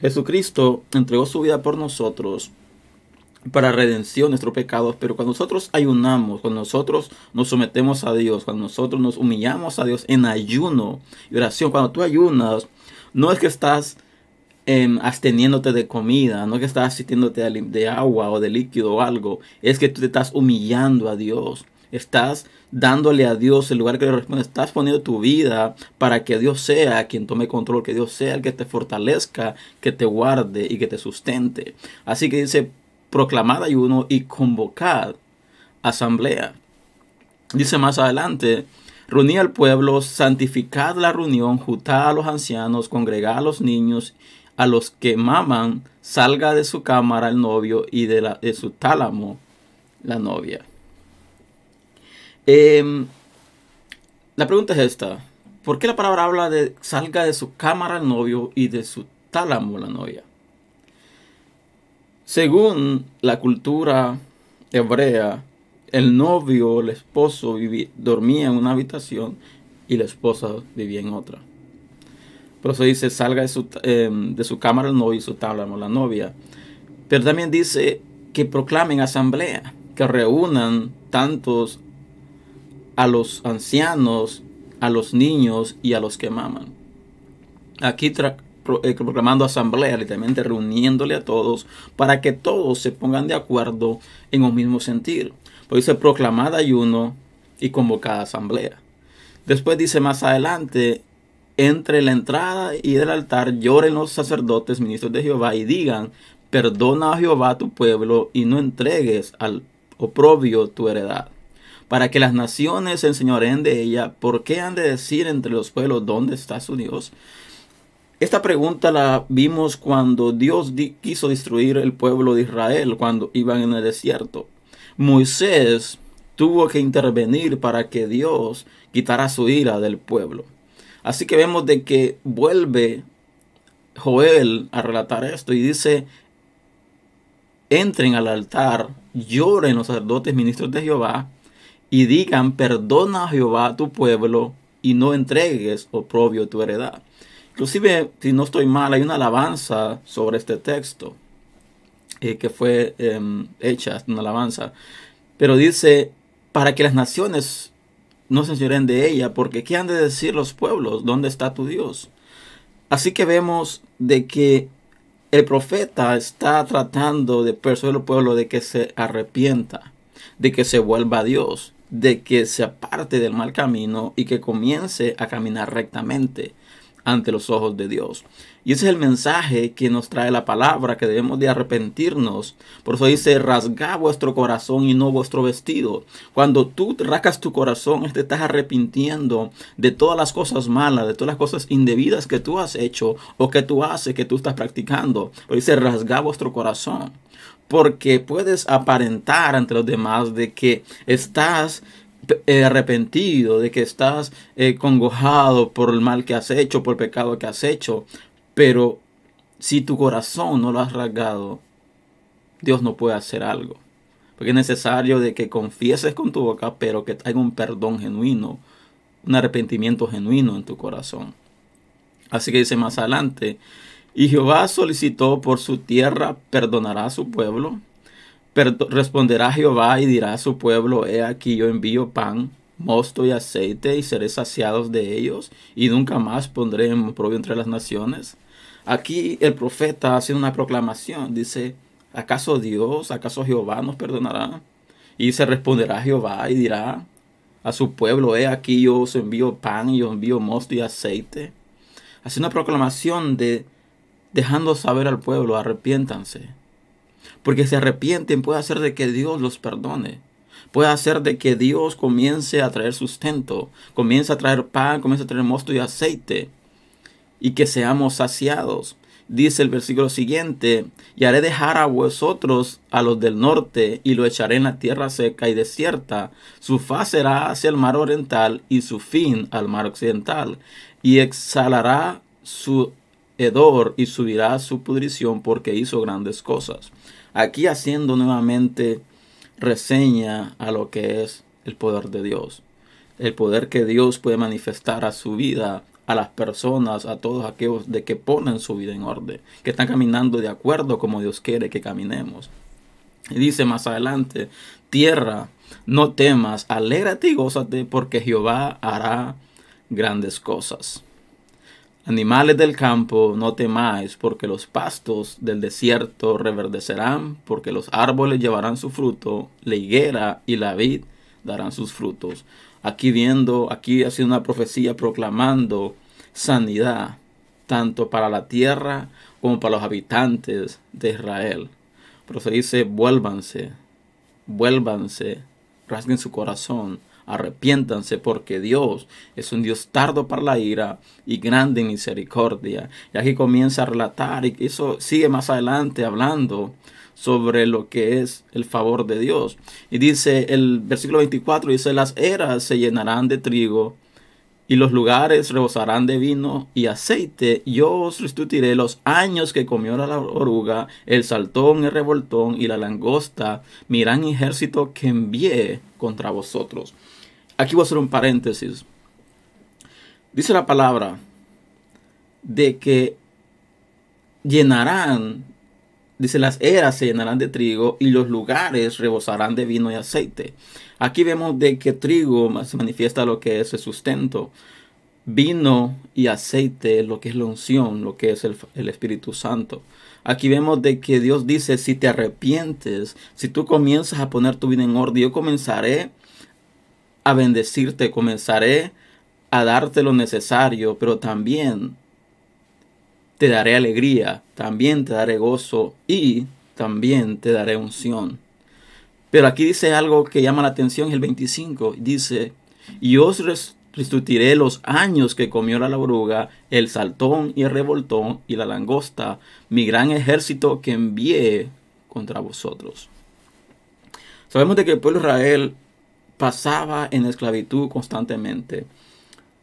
Jesucristo 0.00 0.82
entregó 0.92 1.24
su 1.24 1.42
vida 1.42 1.62
por 1.62 1.78
nosotros 1.78 2.50
para 3.52 3.70
redención 3.70 4.26
de 4.26 4.30
nuestros 4.30 4.54
pecados, 4.54 4.96
pero 4.98 5.14
cuando 5.14 5.30
nosotros 5.30 5.70
ayunamos, 5.72 6.40
cuando 6.40 6.62
nosotros 6.62 7.12
nos 7.32 7.46
sometemos 7.46 8.02
a 8.02 8.12
Dios, 8.12 8.42
cuando 8.42 8.64
nosotros 8.64 9.00
nos 9.00 9.16
humillamos 9.16 9.78
a 9.78 9.84
Dios 9.84 10.04
en 10.08 10.24
ayuno 10.24 10.98
y 11.30 11.36
oración, 11.36 11.70
cuando 11.70 11.92
tú 11.92 12.02
ayunas, 12.02 12.66
no 13.12 13.30
es 13.30 13.38
que 13.38 13.46
estás 13.46 13.96
eh, 14.66 14.98
absteniéndote 15.00 15.72
de 15.72 15.86
comida, 15.86 16.44
no 16.46 16.56
es 16.56 16.58
que 16.58 16.66
estás 16.66 16.92
asistiéndote 16.92 17.48
de 17.48 17.88
agua 17.88 18.30
o 18.30 18.40
de 18.40 18.50
líquido 18.50 18.94
o 18.94 19.00
algo, 19.00 19.38
es 19.62 19.78
que 19.78 19.88
tú 19.88 20.00
te 20.00 20.06
estás 20.06 20.32
humillando 20.34 21.08
a 21.08 21.14
Dios 21.14 21.64
estás 21.96 22.46
dándole 22.70 23.24
a 23.24 23.36
Dios 23.36 23.70
el 23.70 23.78
lugar 23.78 23.98
que 23.98 24.06
le 24.06 24.12
responde, 24.12 24.42
estás 24.42 24.72
poniendo 24.72 25.02
tu 25.02 25.20
vida 25.20 25.76
para 25.96 26.24
que 26.24 26.38
Dios 26.38 26.60
sea 26.60 27.06
quien 27.06 27.26
tome 27.26 27.46
control, 27.46 27.82
que 27.82 27.94
Dios 27.94 28.12
sea 28.12 28.34
el 28.34 28.42
que 28.42 28.52
te 28.52 28.64
fortalezca, 28.64 29.54
que 29.80 29.92
te 29.92 30.04
guarde 30.04 30.66
y 30.68 30.78
que 30.78 30.86
te 30.86 30.98
sustente. 30.98 31.74
Así 32.04 32.28
que 32.28 32.40
dice, 32.40 32.70
proclamad 33.10 33.62
ayuno 33.62 34.06
y 34.08 34.22
convocad 34.22 35.14
asamblea. 35.82 36.54
Dice 37.52 37.78
más 37.78 37.98
adelante, 37.98 38.66
reunid 39.06 39.38
al 39.38 39.52
pueblo, 39.52 40.02
santificad 40.02 40.96
la 40.96 41.12
reunión, 41.12 41.58
juntad 41.58 42.08
a 42.08 42.12
los 42.12 42.26
ancianos, 42.26 42.88
congregad 42.88 43.38
a 43.38 43.42
los 43.42 43.60
niños, 43.60 44.14
a 44.56 44.66
los 44.66 44.90
que 44.90 45.16
maman, 45.16 45.82
salga 46.00 46.54
de 46.54 46.64
su 46.64 46.82
cámara 46.82 47.28
el 47.28 47.40
novio 47.40 47.86
y 47.90 48.06
de, 48.06 48.20
la, 48.20 48.38
de 48.42 48.54
su 48.54 48.70
tálamo 48.70 49.38
la 50.02 50.18
novia. 50.18 50.64
Em, 52.46 53.06
la 54.36 54.46
pregunta 54.46 54.74
es 54.74 54.80
esta. 54.80 55.24
¿Por 55.64 55.78
qué 55.78 55.86
la 55.86 55.96
palabra 55.96 56.24
habla 56.24 56.50
de 56.50 56.74
salga 56.82 57.24
de 57.24 57.32
su 57.32 57.54
cámara 57.56 57.96
el 57.98 58.08
novio 58.08 58.52
y 58.54 58.68
de 58.68 58.84
su 58.84 59.06
tálamo 59.30 59.78
la 59.78 59.88
novia? 59.88 60.22
Según 62.26 63.06
la 63.22 63.40
cultura 63.40 64.18
hebrea, 64.72 65.42
el 65.90 66.16
novio, 66.16 66.80
el 66.80 66.90
esposo 66.90 67.56
dormía 67.96 68.46
en 68.46 68.52
una 68.52 68.72
habitación 68.72 69.36
y 69.88 69.96
la 69.96 70.04
esposa 70.04 70.48
vivía 70.74 71.00
en 71.00 71.14
otra. 71.14 71.38
Por 72.60 72.72
eso 72.72 72.84
dice 72.84 73.08
salga 73.08 73.42
de 73.42 73.48
su, 73.48 73.68
em, 73.82 74.34
de 74.34 74.44
su 74.44 74.58
cámara 74.58 74.88
el 74.88 74.96
novio 74.96 75.18
y 75.18 75.22
su 75.22 75.34
tálamo 75.34 75.76
la 75.78 75.88
novia. 75.88 76.34
Pero 77.08 77.24
también 77.24 77.50
dice 77.50 78.00
que 78.32 78.44
proclamen 78.44 79.00
asamblea, 79.00 79.74
que 79.94 80.06
reúnan 80.06 80.90
tantos 81.10 81.78
a 82.96 83.06
los 83.06 83.40
ancianos, 83.44 84.42
a 84.80 84.90
los 84.90 85.14
niños 85.14 85.76
y 85.82 85.94
a 85.94 86.00
los 86.00 86.18
que 86.18 86.30
maman. 86.30 86.66
Aquí 87.80 88.12
eh, 88.82 88.94
proclamando 88.94 89.44
asamblea, 89.44 89.96
literalmente 89.96 90.42
reuniéndole 90.42 91.14
a 91.14 91.24
todos 91.24 91.66
para 91.96 92.20
que 92.20 92.32
todos 92.32 92.78
se 92.78 92.92
pongan 92.92 93.26
de 93.26 93.34
acuerdo 93.34 93.98
en 94.30 94.44
un 94.44 94.54
mismo 94.54 94.80
sentir. 94.80 95.32
Pues 95.68 95.84
dice 95.84 95.94
proclamada 95.94 96.58
ayuno 96.58 97.14
y 97.60 97.70
convocada 97.70 98.22
asamblea. 98.22 98.78
Después 99.46 99.76
dice 99.76 100.00
más 100.00 100.22
adelante, 100.22 101.02
entre 101.56 102.02
la 102.02 102.12
entrada 102.12 102.72
y 102.82 102.96
el 102.96 103.10
altar 103.10 103.58
lloren 103.58 103.94
los 103.94 104.10
sacerdotes, 104.10 104.80
ministros 104.80 105.12
de 105.12 105.22
Jehová, 105.22 105.54
y 105.54 105.64
digan, 105.64 106.10
perdona 106.50 107.12
a 107.12 107.18
Jehová 107.18 107.58
tu 107.58 107.70
pueblo 107.70 108.30
y 108.32 108.44
no 108.44 108.58
entregues 108.58 109.34
al 109.38 109.62
oprobio 109.98 110.68
tu 110.68 110.88
heredad 110.88 111.28
para 111.88 112.10
que 112.10 112.20
las 112.20 112.32
naciones 112.32 113.00
se 113.00 113.08
enseñoreen 113.08 113.62
de 113.62 113.82
ella. 113.82 114.12
¿Por 114.12 114.44
qué 114.44 114.60
han 114.60 114.74
de 114.74 114.82
decir 114.82 115.26
entre 115.26 115.52
los 115.52 115.70
pueblos 115.70 116.06
dónde 116.06 116.34
está 116.34 116.60
su 116.60 116.76
Dios? 116.76 117.12
Esta 118.20 118.42
pregunta 118.42 118.90
la 118.90 119.26
vimos 119.28 119.76
cuando 119.76 120.32
Dios 120.32 120.72
quiso 121.00 121.28
destruir 121.28 121.76
el 121.76 121.92
pueblo 121.92 122.34
de 122.34 122.42
Israel 122.42 122.96
cuando 122.96 123.30
iban 123.34 123.60
en 123.60 123.74
el 123.74 123.84
desierto. 123.84 124.46
Moisés 124.96 125.98
tuvo 126.36 126.68
que 126.68 126.78
intervenir 126.78 127.58
para 127.58 127.90
que 127.90 128.06
Dios 128.06 128.66
quitara 128.92 129.28
su 129.28 129.48
ira 129.48 129.80
del 129.80 129.98
pueblo. 129.98 130.44
Así 131.02 131.26
que 131.26 131.36
vemos 131.36 131.66
de 131.66 131.82
que 131.82 132.16
vuelve 132.24 133.02
Joel 133.96 134.68
a 134.72 134.80
relatar 134.80 135.24
esto 135.24 135.52
y 135.52 135.60
dice, 135.60 136.06
entren 137.68 138.14
al 138.14 138.28
altar, 138.28 138.88
lloren 139.12 139.76
los 139.76 139.88
sacerdotes 139.88 140.34
ministros 140.34 140.70
de 140.70 140.82
Jehová 140.82 141.28
y 141.94 142.06
digan, 142.06 142.56
perdona 142.56 143.22
a 143.22 143.28
Jehová 143.28 143.76
tu 143.76 143.92
pueblo 143.92 144.52
y 144.82 144.94
no 144.94 145.14
entregues 145.14 145.86
oprobio 145.92 146.48
tu 146.48 146.60
heredad. 146.60 147.04
Inclusive, 147.52 148.10
si 148.18 148.32
no 148.32 148.42
estoy 148.42 148.66
mal, 148.66 148.92
hay 148.92 149.02
una 149.02 149.14
alabanza 149.14 150.00
sobre 150.04 150.38
este 150.38 150.56
texto 150.56 151.14
eh, 152.20 152.36
que 152.36 152.50
fue 152.50 152.96
em, 152.98 153.46
hecha, 153.60 154.02
una 154.08 154.22
alabanza. 154.22 154.72
Pero 155.36 155.56
dice, 155.56 156.10
para 156.50 156.74
que 156.74 156.82
las 156.82 156.94
naciones 156.94 157.70
no 158.28 158.42
se 158.42 158.54
enseñoren 158.54 158.86
de 158.86 159.08
ella, 159.08 159.32
porque 159.32 159.62
¿qué 159.62 159.76
han 159.76 159.86
de 159.86 159.94
decir 159.94 160.34
los 160.34 160.52
pueblos? 160.52 161.04
¿Dónde 161.04 161.28
está 161.28 161.54
tu 161.54 161.64
Dios? 161.64 162.10
Así 162.90 163.12
que 163.12 163.24
vemos 163.24 163.82
de 164.00 164.26
que 164.26 164.66
el 165.30 165.44
profeta 165.44 166.16
está 166.16 166.64
tratando 166.64 167.44
de 167.44 167.54
persuadir 167.54 167.98
al 167.98 168.02
pueblo 168.04 168.34
de 168.34 168.48
que 168.48 168.60
se 168.62 168.92
arrepienta, 168.96 169.92
de 170.40 170.50
que 170.50 170.64
se 170.64 170.80
vuelva 170.80 171.20
a 171.20 171.24
Dios, 171.24 171.73
de 171.94 172.22
que 172.22 172.44
se 172.44 172.64
aparte 172.64 173.20
del 173.20 173.34
mal 173.34 173.52
camino 173.52 174.14
y 174.16 174.24
que 174.24 174.40
comience 174.40 175.14
a 175.16 175.28
caminar 175.28 175.72
rectamente 175.72 176.52
ante 177.04 177.30
los 177.30 177.50
ojos 177.50 177.76
de 177.76 177.86
Dios. 177.86 178.24
Y 178.64 178.72
ese 178.72 178.86
es 178.86 178.90
el 178.90 178.98
mensaje 178.98 179.72
que 179.72 179.90
nos 179.90 180.08
trae 180.08 180.32
la 180.32 180.44
palabra, 180.44 180.96
que 180.96 181.06
debemos 181.06 181.38
de 181.38 181.48
arrepentirnos. 181.48 182.56
Por 182.82 182.96
eso 182.96 183.06
dice, 183.06 183.38
rasga 183.38 183.96
vuestro 183.96 184.34
corazón 184.34 184.88
y 184.88 184.94
no 184.94 185.12
vuestro 185.12 185.44
vestido. 185.44 186.04
Cuando 186.32 186.66
tú 186.66 186.96
rascas 186.98 187.38
tu 187.38 187.52
corazón, 187.52 188.10
te 188.10 188.20
estás 188.20 188.40
arrepintiendo 188.40 189.52
de 189.76 189.92
todas 189.92 190.16
las 190.16 190.32
cosas 190.32 190.66
malas, 190.66 191.06
de 191.06 191.14
todas 191.14 191.28
las 191.28 191.36
cosas 191.36 191.66
indebidas 191.68 192.26
que 192.26 192.40
tú 192.40 192.58
has 192.58 192.74
hecho 192.74 193.14
o 193.36 193.50
que 193.50 193.62
tú 193.62 193.84
haces, 193.84 194.14
que 194.14 194.24
tú 194.24 194.34
estás 194.34 194.54
practicando. 194.54 195.30
Pero 195.46 195.54
dice, 195.54 195.76
rasga 195.76 196.20
vuestro 196.20 196.52
corazón. 196.52 197.12
Porque 197.68 198.20
puedes 198.20 198.68
aparentar 198.68 199.56
ante 199.56 199.74
los 199.74 199.86
demás 199.86 200.34
de 200.34 200.52
que 200.52 200.84
estás 201.06 201.82
eh, 202.46 202.64
arrepentido, 202.64 203.58
de 203.58 203.70
que 203.70 203.82
estás 203.82 204.32
eh, 204.56 204.76
congojado 204.76 205.72
por 205.72 205.90
el 205.90 206.00
mal 206.00 206.24
que 206.24 206.34
has 206.34 206.50
hecho, 206.50 206.82
por 206.82 206.94
el 206.94 206.98
pecado 206.98 207.38
que 207.38 207.46
has 207.46 207.64
hecho, 207.64 208.04
pero 208.54 208.98
si 209.58 209.80
tu 209.80 209.96
corazón 209.96 210.62
no 210.62 210.72
lo 210.72 210.80
has 210.80 210.92
rasgado, 210.92 211.58
Dios 212.60 212.82
no 212.82 212.96
puede 212.96 213.16
hacer 213.16 213.42
algo. 213.42 213.76
Porque 214.36 214.50
es 214.50 214.54
necesario 214.54 215.20
de 215.20 215.34
que 215.34 215.48
confieses 215.48 216.14
con 216.14 216.32
tu 216.32 216.40
boca, 216.40 216.74
pero 216.78 217.04
que 217.04 217.16
haya 217.24 217.38
un 217.38 217.52
perdón 217.52 217.98
genuino, 217.98 218.58
un 219.24 219.34
arrepentimiento 219.34 220.06
genuino 220.06 220.56
en 220.56 220.64
tu 220.64 220.76
corazón. 220.76 221.34
Así 222.30 222.52
que 222.52 222.58
dice 222.58 222.76
más 222.76 222.98
adelante, 222.98 223.58
y 224.14 224.28
Jehová 224.28 224.68
solicitó 224.68 225.40
por 225.40 225.58
su 225.58 225.78
tierra, 225.78 226.36
perdonará 226.50 227.06
a 227.06 227.10
su 227.10 227.30
pueblo. 227.30 227.80
responderá 228.54 229.50
Jehová 229.52 230.00
y 230.00 230.06
dirá 230.06 230.32
a 230.32 230.38
su 230.38 230.56
pueblo, 230.56 231.06
he 231.06 231.22
aquí 231.24 231.56
yo 231.56 231.68
envío 231.68 232.10
pan, 232.10 232.50
mosto 232.78 233.26
y 233.26 233.32
aceite 233.32 233.96
y 233.96 234.02
seré 234.04 234.28
saciados 234.28 234.92
de 234.92 235.16
ellos 235.16 235.50
y 235.74 235.88
nunca 235.88 236.18
más 236.20 236.46
pondré 236.46 236.88
en 236.88 237.12
propio 237.12 237.36
entre 237.36 237.56
las 237.56 237.66
naciones. 237.66 238.36
Aquí 238.86 239.36
el 239.40 239.54
profeta 239.54 240.16
hace 240.16 240.32
una 240.34 240.52
proclamación, 240.52 241.34
dice, 241.34 241.74
¿acaso 242.12 242.58
Dios, 242.58 243.10
acaso 243.10 243.44
Jehová 243.44 243.82
nos 243.82 243.96
perdonará? 243.96 244.60
Y 245.18 245.32
se 245.32 245.46
responderá 245.46 246.00
Jehová 246.02 246.48
y 246.50 246.54
dirá 246.54 247.04
a 247.64 247.72
su 247.72 247.94
pueblo, 247.94 248.36
he 248.36 248.46
aquí 248.46 248.82
yo 248.82 249.00
os 249.00 249.16
envío 249.16 249.56
pan 249.56 249.90
y 249.90 250.02
os 250.02 250.12
envío 250.12 250.38
mosto 250.38 250.74
y 250.74 250.80
aceite. 250.80 251.52
Hace 252.22 252.38
una 252.38 252.50
proclamación 252.50 253.36
de 253.36 253.64
dejando 254.34 254.74
saber 254.74 255.08
al 255.08 255.20
pueblo, 255.20 255.56
arrepiéntanse. 255.56 256.50
Porque 257.42 257.66
si 257.66 257.76
arrepienten 257.76 258.42
puede 258.42 258.58
hacer 258.58 258.80
de 258.80 258.92
que 258.92 259.06
Dios 259.06 259.40
los 259.40 259.58
perdone. 259.58 260.18
Puede 260.72 260.90
hacer 260.90 261.22
de 261.22 261.38
que 261.38 261.56
Dios 261.56 261.94
comience 261.94 262.60
a 262.60 262.70
traer 262.70 262.92
sustento, 262.92 263.70
comience 263.94 264.32
a 264.32 264.36
traer 264.36 264.66
pan, 264.66 265.00
comience 265.00 265.24
a 265.24 265.26
traer 265.26 265.44
mosto 265.44 265.72
y 265.72 265.78
aceite 265.78 266.50
y 267.40 267.52
que 267.52 267.66
seamos 267.66 268.14
saciados. 268.14 268.96
Dice 269.28 269.62
el 269.62 269.70
versículo 269.70 270.08
siguiente, 270.08 270.86
y 271.16 271.24
haré 271.24 271.40
dejar 271.40 271.78
a 271.78 271.86
vosotros 271.86 272.80
a 272.90 273.02
los 273.02 273.20
del 273.20 273.38
norte, 273.38 274.00
y 274.02 274.14
lo 274.14 274.26
echaré 274.26 274.56
en 274.56 274.64
la 274.64 274.78
tierra 274.78 275.08
seca 275.10 275.48
y 275.48 275.54
desierta. 275.54 276.30
Su 276.58 276.78
faz 276.78 277.10
será 277.10 277.50
hacia 277.50 277.70
el 277.70 277.76
mar 277.76 277.96
oriental 277.96 278.62
y 278.68 278.82
su 278.82 278.98
fin 278.98 279.48
al 279.50 279.68
mar 279.68 279.86
occidental. 279.86 280.58
Y 281.02 281.20
exhalará 281.20 282.20
su 282.42 282.92
y 283.36 284.06
subirá 284.06 284.58
su 284.58 284.82
pudrición 284.82 285.42
porque 285.42 285.74
hizo 285.74 286.00
grandes 286.00 286.42
cosas. 286.42 286.92
Aquí 287.32 287.66
haciendo 287.66 288.16
nuevamente 288.16 289.00
reseña 289.58 290.54
a 290.58 290.70
lo 290.70 290.90
que 290.90 291.22
es 291.22 291.44
el 291.64 291.74
poder 291.74 292.10
de 292.10 292.22
Dios. 292.22 292.62
El 293.18 293.34
poder 293.34 293.68
que 293.68 293.84
Dios 293.84 294.18
puede 294.18 294.36
manifestar 294.36 295.04
a 295.04 295.12
su 295.12 295.36
vida 295.36 295.82
a 296.06 296.14
las 296.14 296.28
personas, 296.28 297.06
a 297.06 297.16
todos 297.16 297.46
aquellos 297.46 297.90
de 297.90 298.04
que 298.04 298.16
ponen 298.16 298.60
su 298.60 298.76
vida 298.76 298.94
en 298.94 299.02
orden, 299.02 299.40
que 299.62 299.70
están 299.70 299.86
caminando 299.86 300.38
de 300.38 300.48
acuerdo 300.48 300.98
como 300.98 301.20
Dios 301.20 301.40
quiere 301.40 301.70
que 301.70 301.80
caminemos. 301.80 302.50
Y 303.30 303.36
dice 303.36 303.64
más 303.64 303.86
adelante, 303.86 304.50
tierra, 304.90 305.48
no 305.86 306.12
temas, 306.12 306.66
alégrate 306.68 307.28
y 307.28 307.34
gózate, 307.34 307.86
porque 307.86 308.20
Jehová 308.20 308.78
hará 308.82 309.36
grandes 309.88 310.40
cosas. 310.40 311.02
Animales 312.06 312.56
del 312.56 312.76
campo, 312.76 313.34
no 313.36 313.54
temáis, 313.54 314.16
porque 314.16 314.46
los 314.46 314.66
pastos 314.66 315.38
del 315.40 315.60
desierto 315.60 316.36
reverdecerán, 316.36 317.36
porque 317.44 317.72
los 317.72 317.88
árboles 317.92 318.40
llevarán 318.40 318.76
su 318.76 318.90
fruto, 318.90 319.48
la 319.62 319.76
higuera 319.76 320.42
y 320.44 320.56
la 320.56 320.74
vid 320.74 321.04
darán 321.44 321.72
sus 321.72 321.92
frutos 321.92 322.44
aquí 322.84 323.10
viendo, 323.10 323.72
aquí 323.72 324.04
haciendo 324.04 324.36
una 324.36 324.44
profecía 324.44 324.94
proclamando 324.94 325.96
sanidad, 326.32 327.16
tanto 327.66 328.10
para 328.10 328.28
la 328.28 328.46
tierra 328.46 329.08
como 329.40 329.58
para 329.58 329.76
los 329.76 329.82
habitantes 329.82 330.78
de 330.92 331.10
Israel. 331.10 331.70
Pero 332.26 332.40
se 332.40 332.50
dice, 332.50 332.84
vuélvanse, 332.84 333.72
vuélvanse, 334.46 335.40
rasguen 335.88 336.18
su 336.18 336.30
corazón, 336.30 337.00
arrepiéntanse 337.26 338.18
porque 338.18 338.60
Dios 338.60 339.06
es 339.36 339.52
un 339.52 339.62
Dios 339.62 339.88
tardo 339.90 340.28
para 340.28 340.42
la 340.42 340.58
ira 340.58 341.00
y 341.26 341.38
grande 341.38 341.80
en 341.80 341.88
misericordia. 341.88 342.90
Y 343.12 343.18
aquí 343.18 343.34
comienza 343.34 343.82
a 343.82 343.86
relatar 343.86 344.44
y 344.46 344.56
eso 344.58 344.96
sigue 345.00 345.28
más 345.28 345.50
adelante 345.50 346.04
hablando 346.04 346.74
sobre 347.14 347.66
lo 347.66 347.88
que 347.88 348.20
es 348.20 348.44
el 348.52 348.64
favor 348.64 349.06
de 349.06 349.18
Dios. 349.18 349.56
Y 349.90 349.98
dice 349.98 350.46
el 350.50 350.80
versículo 350.80 351.18
24, 351.18 351.70
dice, 351.70 351.92
las 351.92 352.14
eras 352.16 352.64
se 352.64 352.78
llenarán 352.78 353.28
de 353.28 353.38
trigo 353.38 353.96
y 354.66 354.76
los 354.76 354.92
lugares 354.92 355.50
rebosarán 355.50 356.06
de 356.06 356.18
vino 356.18 356.68
y 356.74 356.86
aceite. 356.86 357.62
Yo 357.66 357.92
os 357.92 358.20
restituiré 358.20 358.74
los 358.74 359.00
años 359.04 359.52
que 359.52 359.66
comió 359.66 359.96
la 359.96 360.18
oruga, 360.18 360.88
el 361.06 361.24
saltón, 361.24 361.84
el 361.84 361.90
revoltón 361.90 362.60
y 362.60 362.66
la 362.66 362.76
langosta, 362.76 363.62
mi 363.88 364.00
gran 364.00 364.24
ejército 364.24 364.92
que 364.94 365.08
envié 365.08 365.80
contra 365.98 366.30
vosotros. 366.30 366.94
Aquí 367.56 367.74
voy 367.74 367.82
a 367.82 367.84
hacer 367.84 367.98
un 367.98 368.08
paréntesis. 368.08 368.84
Dice 370.32 370.52
la 370.52 370.66
palabra 370.66 371.18
de 372.42 372.76
que 372.78 373.16
llenarán 374.42 375.44
Dice, 376.16 376.38
las 376.38 376.60
eras 376.60 376.96
se 376.96 377.06
llenarán 377.06 377.38
de 377.38 377.48
trigo 377.48 377.96
y 377.98 378.10
los 378.10 378.28
lugares 378.28 378.98
rebosarán 378.98 379.56
de 379.56 379.64
vino 379.64 379.90
y 379.90 379.94
aceite. 379.94 380.54
Aquí 381.00 381.24
vemos 381.24 381.58
de 381.58 381.78
que 381.78 381.92
trigo 381.92 382.64
se 382.64 382.76
manifiesta 382.76 383.24
lo 383.24 383.40
que 383.40 383.60
es 383.60 383.72
el 383.72 383.80
sustento. 383.80 384.50
Vino 385.26 385.96
y 386.14 386.28
aceite, 386.28 387.02
lo 387.02 387.18
que 387.18 387.30
es 387.30 387.34
la 387.34 387.46
unción, 387.46 388.02
lo 388.04 388.16
que 388.16 388.30
es 388.30 388.44
el, 388.44 388.56
el 388.76 388.88
Espíritu 388.88 389.32
Santo. 389.32 389.82
Aquí 390.22 390.48
vemos 390.48 390.82
de 390.82 391.00
que 391.00 391.18
Dios 391.18 391.46
dice, 391.48 391.78
si 391.78 391.96
te 391.96 392.06
arrepientes, 392.06 393.16
si 393.34 393.48
tú 393.48 393.66
comienzas 393.66 394.20
a 394.20 394.30
poner 394.30 394.54
tu 394.54 394.68
vida 394.68 394.84
en 394.84 394.96
orden, 394.96 395.20
yo 395.20 395.32
comenzaré 395.32 396.10
a 397.24 397.32
bendecirte, 397.32 398.10
comenzaré 398.10 398.92
a 399.50 399.64
darte 399.64 400.02
lo 400.02 400.12
necesario, 400.12 400.98
pero 400.98 401.18
también 401.18 401.96
te 403.38 403.48
daré 403.48 403.76
alegría, 403.76 404.42
también 404.54 405.04
te 405.04 405.14
daré 405.14 405.38
gozo 405.38 405.94
y 406.06 406.46
también 406.74 407.38
te 407.38 407.52
daré 407.52 407.76
unción. 407.76 408.38
Pero 409.30 409.46
aquí 409.46 409.64
dice 409.64 409.94
algo 409.94 410.24
que 410.24 410.42
llama 410.42 410.62
la 410.62 410.68
atención, 410.68 411.12
el 411.12 411.20
25, 411.20 411.96
dice, 411.98 412.52
y 413.00 413.16
os 413.16 413.42
restituiré 413.92 414.54
los 414.54 414.80
años 414.84 415.34
que 415.34 415.50
comió 415.50 415.78
la 415.78 415.96
oruga, 415.96 416.50
el 416.70 416.88
saltón 416.88 417.52
y 417.56 417.62
el 417.62 417.70
revoltón 417.70 418.40
y 418.46 418.56
la 418.56 418.66
langosta, 418.66 419.38
mi 419.70 419.86
gran 419.86 420.10
ejército 420.10 420.80
que 420.80 420.92
envié 420.92 421.68
contra 422.08 422.40
vosotros. 422.40 423.08
Sabemos 424.48 424.76
de 424.76 424.84
que 424.84 424.92
el 424.92 425.00
pueblo 425.00 425.20
de 425.20 425.26
Israel 425.26 425.74
pasaba 426.36 427.08
en 427.10 427.26
esclavitud 427.26 427.88
constantemente. 427.88 428.86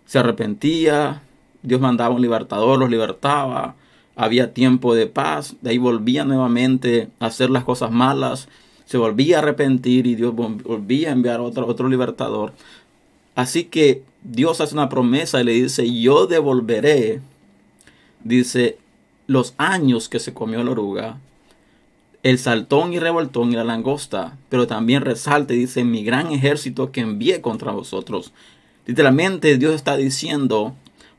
Se 0.05 0.19
arrepentía, 0.19 1.21
Dios 1.63 1.81
mandaba 1.81 2.15
un 2.15 2.21
libertador, 2.21 2.79
los 2.79 2.89
libertaba, 2.89 3.75
había 4.15 4.53
tiempo 4.53 4.93
de 4.93 5.07
paz, 5.07 5.55
de 5.61 5.71
ahí 5.71 5.77
volvía 5.77 6.25
nuevamente 6.25 7.09
a 7.19 7.27
hacer 7.27 7.49
las 7.49 7.63
cosas 7.63 7.91
malas, 7.91 8.47
se 8.85 8.97
volvía 8.97 9.37
a 9.37 9.39
arrepentir 9.39 10.05
y 10.05 10.15
Dios 10.15 10.35
volvía 10.35 11.09
a 11.09 11.13
enviar 11.13 11.39
otro, 11.39 11.65
otro 11.65 11.87
libertador. 11.87 12.53
Así 13.35 13.65
que 13.65 14.03
Dios 14.23 14.59
hace 14.59 14.73
una 14.73 14.89
promesa 14.89 15.39
y 15.39 15.45
le 15.45 15.53
dice, 15.53 15.89
yo 16.01 16.27
devolveré, 16.27 17.21
dice, 18.23 18.77
los 19.27 19.53
años 19.57 20.09
que 20.09 20.19
se 20.19 20.33
comió 20.33 20.63
la 20.63 20.71
oruga, 20.71 21.17
el 22.23 22.37
saltón 22.37 22.93
y 22.93 22.99
revoltón 22.99 23.51
y 23.51 23.55
la 23.55 23.63
langosta, 23.63 24.37
pero 24.49 24.67
también 24.67 25.01
resalte, 25.01 25.53
dice, 25.53 25.83
mi 25.83 26.03
gran 26.03 26.31
ejército 26.31 26.91
que 26.91 27.01
envié 27.01 27.41
contra 27.41 27.71
vosotros. 27.71 28.31
Literalmente 28.85 29.57
Dios 29.57 29.73
está 29.73 29.97
diciendo, 29.97 30.75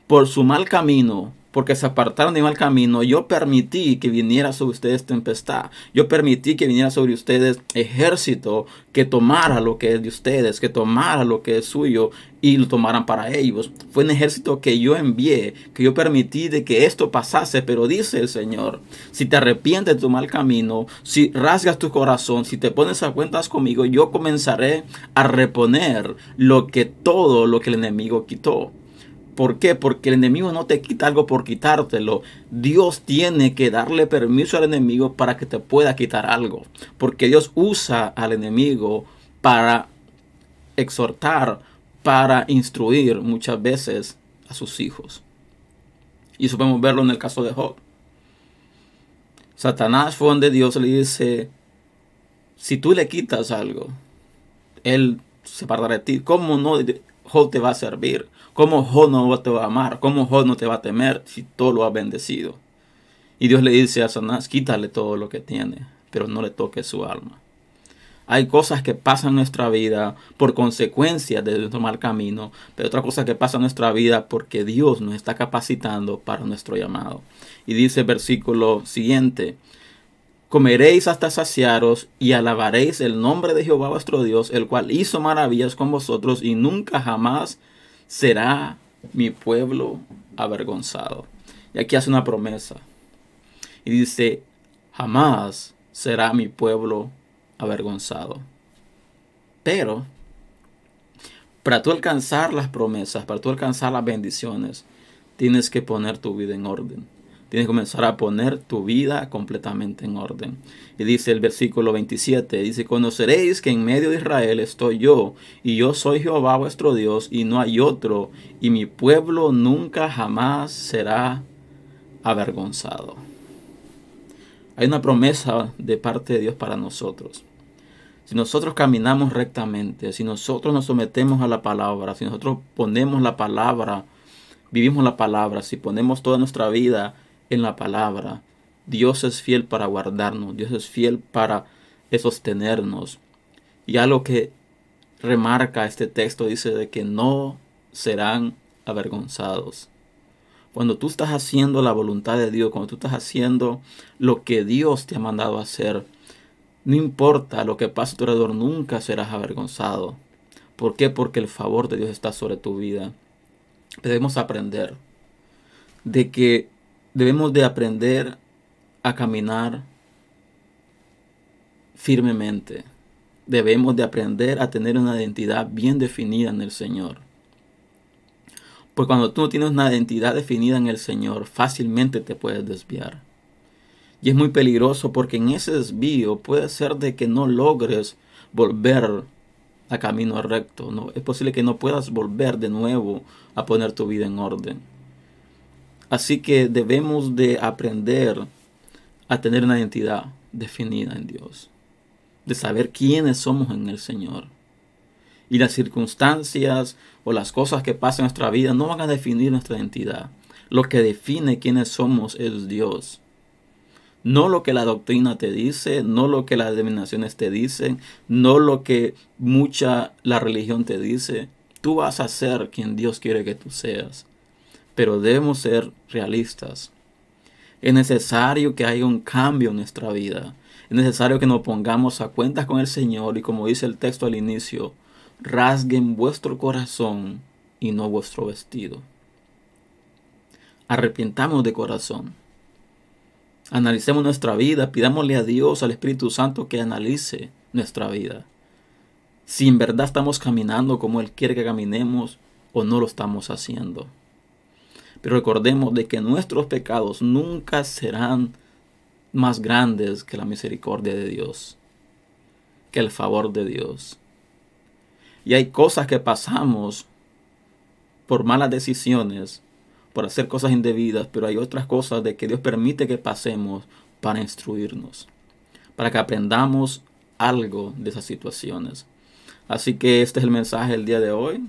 por 0.06 0.28
su 0.28 0.44
mal 0.44 0.68
camino, 0.68 1.32
porque 1.52 1.76
se 1.76 1.86
apartaron 1.86 2.34
de 2.34 2.42
mal 2.42 2.56
camino, 2.56 3.02
yo 3.02 3.28
permití 3.28 3.96
que 3.96 4.08
viniera 4.08 4.52
sobre 4.52 4.72
ustedes 4.72 5.04
tempestad. 5.04 5.70
Yo 5.94 6.08
permití 6.08 6.56
que 6.56 6.66
viniera 6.66 6.90
sobre 6.90 7.14
ustedes 7.14 7.60
ejército 7.74 8.66
que 8.92 9.04
tomara 9.04 9.60
lo 9.60 9.78
que 9.78 9.92
es 9.94 10.02
de 10.02 10.08
ustedes, 10.08 10.60
que 10.60 10.68
tomara 10.68 11.24
lo 11.24 11.42
que 11.42 11.58
es 11.58 11.66
suyo 11.66 12.10
y 12.40 12.56
lo 12.56 12.68
tomaran 12.68 13.06
para 13.06 13.32
ellos. 13.32 13.70
Fue 13.90 14.04
un 14.04 14.10
ejército 14.10 14.60
que 14.60 14.78
yo 14.78 14.96
envié, 14.96 15.54
que 15.74 15.82
yo 15.82 15.94
permití 15.94 16.48
de 16.48 16.64
que 16.64 16.86
esto 16.86 17.10
pasase, 17.10 17.62
pero 17.62 17.86
dice 17.86 18.18
el 18.18 18.28
Señor, 18.28 18.80
si 19.12 19.26
te 19.26 19.36
arrepientes 19.36 19.94
de 19.94 20.00
tu 20.00 20.10
mal 20.10 20.26
camino, 20.26 20.86
si 21.02 21.30
rasgas 21.32 21.78
tu 21.78 21.90
corazón, 21.90 22.44
si 22.44 22.56
te 22.56 22.70
pones 22.70 23.02
a 23.02 23.12
cuentas 23.12 23.48
conmigo, 23.48 23.84
yo 23.84 24.10
comenzaré 24.10 24.84
a 25.14 25.22
reponer 25.24 26.16
lo 26.36 26.66
que 26.66 26.84
todo 26.86 27.46
lo 27.46 27.60
que 27.60 27.70
el 27.70 27.76
enemigo 27.76 28.26
quitó. 28.26 28.72
¿Por 29.34 29.58
qué? 29.58 29.74
Porque 29.74 30.10
el 30.10 30.16
enemigo 30.16 30.52
no 30.52 30.66
te 30.66 30.82
quita 30.82 31.06
algo 31.06 31.26
por 31.26 31.44
quitártelo. 31.44 32.22
Dios 32.50 33.00
tiene 33.00 33.54
que 33.54 33.70
darle 33.70 34.06
permiso 34.06 34.58
al 34.58 34.64
enemigo 34.64 35.14
para 35.14 35.36
que 35.36 35.46
te 35.46 35.58
pueda 35.58 35.96
quitar 35.96 36.26
algo. 36.26 36.64
Porque 36.98 37.28
Dios 37.28 37.50
usa 37.54 38.08
al 38.08 38.32
enemigo 38.32 39.06
para 39.40 39.88
exhortar, 40.76 41.60
para 42.02 42.44
instruir 42.48 43.20
muchas 43.20 43.60
veces 43.62 44.18
a 44.48 44.54
sus 44.54 44.80
hijos. 44.80 45.22
Y 46.36 46.46
eso 46.46 46.58
podemos 46.58 46.80
verlo 46.80 47.02
en 47.02 47.10
el 47.10 47.18
caso 47.18 47.42
de 47.42 47.52
Job. 47.52 47.76
Satanás 49.56 50.16
fue 50.16 50.28
donde 50.28 50.50
Dios 50.50 50.76
le 50.76 50.88
dice, 50.88 51.48
si 52.56 52.76
tú 52.76 52.92
le 52.92 53.08
quitas 53.08 53.50
algo, 53.50 53.88
él 54.84 55.20
se 55.44 55.64
apartará 55.64 55.94
de 55.94 56.00
ti. 56.00 56.20
¿Cómo 56.20 56.58
no 56.58 56.78
Job 57.24 57.50
te 57.50 57.60
va 57.60 57.70
a 57.70 57.74
servir? 57.74 58.28
¿Cómo 58.54 58.84
Job 58.84 59.10
no 59.10 59.40
te 59.40 59.48
va 59.48 59.62
a 59.62 59.66
amar? 59.66 59.98
¿Cómo 59.98 60.26
Job 60.26 60.44
no 60.46 60.56
te 60.56 60.66
va 60.66 60.74
a 60.74 60.82
temer 60.82 61.22
si 61.24 61.42
todo 61.42 61.72
lo 61.72 61.84
ha 61.84 61.90
bendecido? 61.90 62.56
Y 63.38 63.48
Dios 63.48 63.62
le 63.62 63.70
dice 63.70 64.02
a 64.02 64.08
Satanás, 64.08 64.48
quítale 64.48 64.88
todo 64.88 65.16
lo 65.16 65.30
que 65.30 65.40
tiene, 65.40 65.86
pero 66.10 66.28
no 66.28 66.42
le 66.42 66.50
toque 66.50 66.82
su 66.82 67.04
alma. 67.04 67.38
Hay 68.26 68.46
cosas 68.46 68.82
que 68.82 68.94
pasan 68.94 69.30
en 69.30 69.36
nuestra 69.36 69.70
vida 69.70 70.16
por 70.36 70.54
consecuencia 70.54 71.40
de 71.40 71.58
nuestro 71.58 71.80
mal 71.80 71.98
camino, 71.98 72.52
pero 72.76 72.88
otra 72.88 73.02
cosa 73.02 73.24
que 73.24 73.34
pasa 73.34 73.56
en 73.56 73.62
nuestra 73.62 73.90
vida 73.90 74.28
porque 74.28 74.64
Dios 74.64 75.00
nos 75.00 75.14
está 75.14 75.34
capacitando 75.34 76.18
para 76.18 76.44
nuestro 76.44 76.76
llamado. 76.76 77.22
Y 77.66 77.74
dice 77.74 78.00
el 78.00 78.06
versículo 78.06 78.82
siguiente, 78.84 79.56
comeréis 80.50 81.08
hasta 81.08 81.30
saciaros 81.30 82.08
y 82.18 82.32
alabaréis 82.32 83.00
el 83.00 83.20
nombre 83.20 83.54
de 83.54 83.64
Jehová 83.64 83.88
vuestro 83.88 84.22
Dios, 84.22 84.50
el 84.50 84.66
cual 84.66 84.90
hizo 84.90 85.20
maravillas 85.20 85.74
con 85.74 85.90
vosotros 85.90 86.42
y 86.42 86.54
nunca 86.54 87.00
jamás 87.00 87.58
será 88.12 88.76
mi 89.14 89.30
pueblo 89.30 89.98
avergonzado. 90.36 91.24
Y 91.72 91.78
aquí 91.78 91.96
hace 91.96 92.10
una 92.10 92.24
promesa. 92.24 92.76
Y 93.86 93.90
dice, 93.90 94.42
jamás 94.92 95.72
será 95.92 96.34
mi 96.34 96.48
pueblo 96.48 97.10
avergonzado. 97.56 98.38
Pero, 99.62 100.04
para 101.62 101.80
tú 101.80 101.90
alcanzar 101.90 102.52
las 102.52 102.68
promesas, 102.68 103.24
para 103.24 103.40
tú 103.40 103.48
alcanzar 103.48 103.90
las 103.92 104.04
bendiciones, 104.04 104.84
tienes 105.38 105.70
que 105.70 105.80
poner 105.80 106.18
tu 106.18 106.36
vida 106.36 106.54
en 106.54 106.66
orden. 106.66 107.06
Tienes 107.52 107.66
que 107.66 107.72
comenzar 107.72 108.06
a 108.06 108.16
poner 108.16 108.56
tu 108.56 108.82
vida 108.82 109.28
completamente 109.28 110.06
en 110.06 110.16
orden. 110.16 110.56
Y 110.96 111.04
dice 111.04 111.32
el 111.32 111.40
versículo 111.40 111.92
27, 111.92 112.62
dice, 112.62 112.86
conoceréis 112.86 113.60
que 113.60 113.68
en 113.68 113.84
medio 113.84 114.08
de 114.08 114.16
Israel 114.16 114.58
estoy 114.58 114.96
yo, 114.96 115.34
y 115.62 115.76
yo 115.76 115.92
soy 115.92 116.20
Jehová 116.20 116.56
vuestro 116.56 116.94
Dios, 116.94 117.28
y 117.30 117.44
no 117.44 117.60
hay 117.60 117.78
otro, 117.78 118.30
y 118.62 118.70
mi 118.70 118.86
pueblo 118.86 119.52
nunca 119.52 120.10
jamás 120.10 120.72
será 120.72 121.42
avergonzado. 122.22 123.16
Hay 124.76 124.86
una 124.86 125.02
promesa 125.02 125.74
de 125.76 125.98
parte 125.98 126.32
de 126.32 126.38
Dios 126.38 126.54
para 126.54 126.78
nosotros. 126.78 127.44
Si 128.24 128.34
nosotros 128.34 128.72
caminamos 128.72 129.30
rectamente, 129.30 130.14
si 130.14 130.24
nosotros 130.24 130.72
nos 130.72 130.86
sometemos 130.86 131.42
a 131.42 131.48
la 131.48 131.60
palabra, 131.60 132.14
si 132.14 132.24
nosotros 132.24 132.60
ponemos 132.74 133.20
la 133.20 133.36
palabra, 133.36 134.06
vivimos 134.70 135.04
la 135.04 135.18
palabra, 135.18 135.60
si 135.60 135.76
ponemos 135.76 136.22
toda 136.22 136.38
nuestra 136.38 136.70
vida 136.70 137.14
en 137.54 137.62
la 137.62 137.76
palabra. 137.76 138.42
Dios 138.86 139.24
es 139.24 139.42
fiel 139.42 139.64
para 139.64 139.86
guardarnos, 139.86 140.56
Dios 140.56 140.72
es 140.72 140.88
fiel 140.88 141.18
para 141.18 141.66
sostenernos. 142.18 143.18
Y 143.86 143.96
algo 143.96 144.22
que 144.22 144.50
remarca 145.20 145.86
este 145.86 146.06
texto 146.06 146.46
dice 146.46 146.70
de 146.70 146.88
que 146.88 147.04
no 147.04 147.56
serán 147.92 148.54
avergonzados. 148.84 149.88
Cuando 150.74 150.96
tú 150.96 151.06
estás 151.06 151.30
haciendo 151.30 151.82
la 151.82 151.92
voluntad 151.92 152.38
de 152.38 152.50
Dios, 152.50 152.70
cuando 152.70 152.88
tú 152.88 152.94
estás 152.96 153.12
haciendo 153.12 153.80
lo 154.18 154.42
que 154.42 154.64
Dios 154.64 155.06
te 155.06 155.16
ha 155.16 155.18
mandado 155.18 155.58
hacer, 155.58 156.06
no 156.84 156.96
importa 156.96 157.64
lo 157.64 157.76
que 157.76 157.88
pase 157.88 158.14
a 158.14 158.16
tu 158.18 158.24
alrededor, 158.24 158.54
nunca 158.54 159.00
serás 159.00 159.32
avergonzado. 159.32 160.16
¿Por 160.76 160.96
qué? 160.96 161.10
Porque 161.10 161.40
el 161.40 161.48
favor 161.48 161.88
de 161.88 161.98
Dios 161.98 162.10
está 162.10 162.32
sobre 162.32 162.56
tu 162.56 162.78
vida. 162.78 163.12
Debemos 164.02 164.36
aprender 164.36 164.96
de 166.04 166.30
que 166.30 166.68
debemos 167.14 167.52
de 167.52 167.64
aprender 167.64 168.38
a 169.02 169.14
caminar 169.14 169.82
firmemente. 171.94 172.84
Debemos 173.46 173.96
de 173.96 174.02
aprender 174.02 174.60
a 174.60 174.70
tener 174.70 174.96
una 174.96 175.20
identidad 175.20 175.68
bien 175.70 175.98
definida 175.98 176.50
en 176.50 176.62
el 176.62 176.70
Señor. 176.70 177.18
Porque 178.94 179.08
cuando 179.08 179.32
tú 179.32 179.42
no 179.42 179.48
tienes 179.48 179.70
una 179.70 179.90
identidad 179.90 180.34
definida 180.34 180.76
en 180.76 180.86
el 180.86 180.98
Señor, 180.98 181.46
fácilmente 181.46 182.20
te 182.20 182.34
puedes 182.34 182.66
desviar. 182.66 183.20
Y 184.20 184.30
es 184.30 184.36
muy 184.36 184.50
peligroso 184.50 185.12
porque 185.12 185.38
en 185.38 185.48
ese 185.48 185.72
desvío 185.72 186.36
puede 186.36 186.68
ser 186.68 186.96
de 186.96 187.16
que 187.16 187.26
no 187.26 187.46
logres 187.46 188.16
volver 188.52 189.24
a 189.88 189.98
camino 189.98 190.40
recto. 190.42 190.92
¿no? 190.92 191.10
Es 191.14 191.22
posible 191.22 191.52
que 191.52 191.62
no 191.62 191.78
puedas 191.78 192.10
volver 192.10 192.58
de 192.58 192.68
nuevo 192.68 193.22
a 193.54 193.66
poner 193.66 193.92
tu 193.92 194.06
vida 194.06 194.26
en 194.26 194.38
orden. 194.38 194.80
Así 196.12 196.40
que 196.40 196.68
debemos 196.68 197.36
de 197.36 197.58
aprender 197.58 198.38
a 199.28 199.40
tener 199.40 199.64
una 199.64 199.78
identidad 199.78 200.26
definida 200.52 201.14
en 201.14 201.26
Dios, 201.26 201.70
de 202.44 202.54
saber 202.54 202.90
quiénes 202.90 203.38
somos 203.38 203.70
en 203.70 203.88
el 203.88 203.98
Señor. 203.98 204.44
Y 205.48 205.56
las 205.56 205.72
circunstancias 205.72 206.98
o 207.24 207.32
las 207.32 207.50
cosas 207.50 207.82
que 207.82 207.94
pasan 207.94 208.24
en 208.24 208.26
nuestra 208.26 208.50
vida 208.50 208.74
no 208.74 208.88
van 208.88 209.00
a 209.00 209.06
definir 209.06 209.52
nuestra 209.52 209.78
identidad. 209.78 210.28
Lo 210.68 210.82
que 210.82 211.02
define 211.02 211.58
quiénes 211.58 211.88
somos 211.88 212.34
es 212.34 212.68
Dios. 212.68 213.20
No 214.22 214.50
lo 214.50 214.62
que 214.62 214.74
la 214.74 214.84
doctrina 214.84 215.38
te 215.38 215.50
dice, 215.50 216.02
no 216.02 216.28
lo 216.28 216.44
que 216.44 216.58
las 216.58 216.76
denominaciones 216.76 217.36
te 217.36 217.50
dicen, 217.50 218.00
no 218.28 218.58
lo 218.58 218.82
que 218.82 219.14
mucha 219.38 220.12
la 220.24 220.40
religión 220.40 220.84
te 220.84 220.98
dice. 220.98 221.48
Tú 221.80 221.94
vas 221.94 222.20
a 222.20 222.28
ser 222.28 222.68
quien 222.68 222.96
Dios 222.96 223.18
quiere 223.18 223.44
que 223.44 223.54
tú 223.54 223.70
seas 223.70 224.26
pero 224.94 225.20
debemos 225.20 225.58
ser 225.58 225.90
realistas. 226.08 226.92
Es 227.80 227.92
necesario 227.92 228.74
que 228.74 228.84
haya 228.84 229.04
un 229.04 229.20
cambio 229.20 229.70
en 229.70 229.76
nuestra 229.76 230.12
vida. 230.12 230.54
Es 230.88 230.96
necesario 230.96 231.38
que 231.38 231.46
nos 231.46 231.62
pongamos 231.62 232.20
a 232.20 232.28
cuentas 232.28 232.66
con 232.66 232.78
el 232.78 232.86
Señor 232.86 233.36
y 233.38 233.42
como 233.42 233.66
dice 233.66 233.86
el 233.86 233.96
texto 233.96 234.26
al 234.26 234.34
inicio, 234.34 234.92
rasguen 235.40 236.16
vuestro 236.16 236.58
corazón 236.58 237.40
y 237.80 237.92
no 237.92 238.08
vuestro 238.08 238.46
vestido. 238.46 239.02
Arrepientamos 240.86 241.64
de 241.64 241.72
corazón. 241.72 242.34
Analicemos 243.70 244.22
nuestra 244.22 244.54
vida, 244.54 244.92
pidámosle 244.92 245.36
a 245.36 245.42
Dios, 245.42 245.82
al 245.82 245.90
Espíritu 245.90 246.30
Santo 246.30 246.68
que 246.68 246.80
analice 246.80 247.50
nuestra 247.72 248.08
vida. 248.08 248.44
Si 249.46 249.66
en 249.66 249.78
verdad 249.78 250.06
estamos 250.06 250.38
caminando 250.38 250.98
como 250.98 251.20
Él 251.20 251.32
quiere 251.32 251.54
que 251.54 251.64
caminemos 251.64 252.38
o 252.72 252.84
no 252.84 253.00
lo 253.00 253.06
estamos 253.06 253.50
haciendo. 253.50 254.06
Pero 255.22 255.36
recordemos 255.36 255.94
de 255.94 256.06
que 256.06 256.20
nuestros 256.20 256.66
pecados 256.66 257.22
nunca 257.22 257.84
serán 257.84 258.52
más 259.32 259.60
grandes 259.60 260.24
que 260.24 260.36
la 260.36 260.44
misericordia 260.44 261.14
de 261.14 261.28
Dios, 261.28 261.78
que 262.90 263.00
el 263.00 263.10
favor 263.10 263.52
de 263.52 263.64
Dios. 263.64 264.18
Y 265.44 265.54
hay 265.54 265.66
cosas 265.66 266.06
que 266.06 266.18
pasamos 266.18 267.06
por 268.26 268.44
malas 268.44 268.70
decisiones, 268.70 269.62
por 270.12 270.26
hacer 270.26 270.48
cosas 270.48 270.72
indebidas, 270.72 271.28
pero 271.32 271.46
hay 271.46 271.56
otras 271.56 271.86
cosas 271.86 272.22
de 272.22 272.36
que 272.36 272.46
Dios 272.46 272.60
permite 272.60 273.06
que 273.06 273.18
pasemos 273.18 273.84
para 274.20 274.40
instruirnos, 274.40 275.28
para 275.96 276.10
que 276.10 276.18
aprendamos 276.18 277.02
algo 277.38 277.94
de 277.96 278.10
esas 278.10 278.24
situaciones. 278.24 279.06
Así 279.68 279.94
que 279.94 280.22
este 280.22 280.40
es 280.40 280.44
el 280.44 280.50
mensaje 280.50 280.92
del 280.92 281.04
día 281.04 281.20
de 281.20 281.30
hoy. 281.30 281.64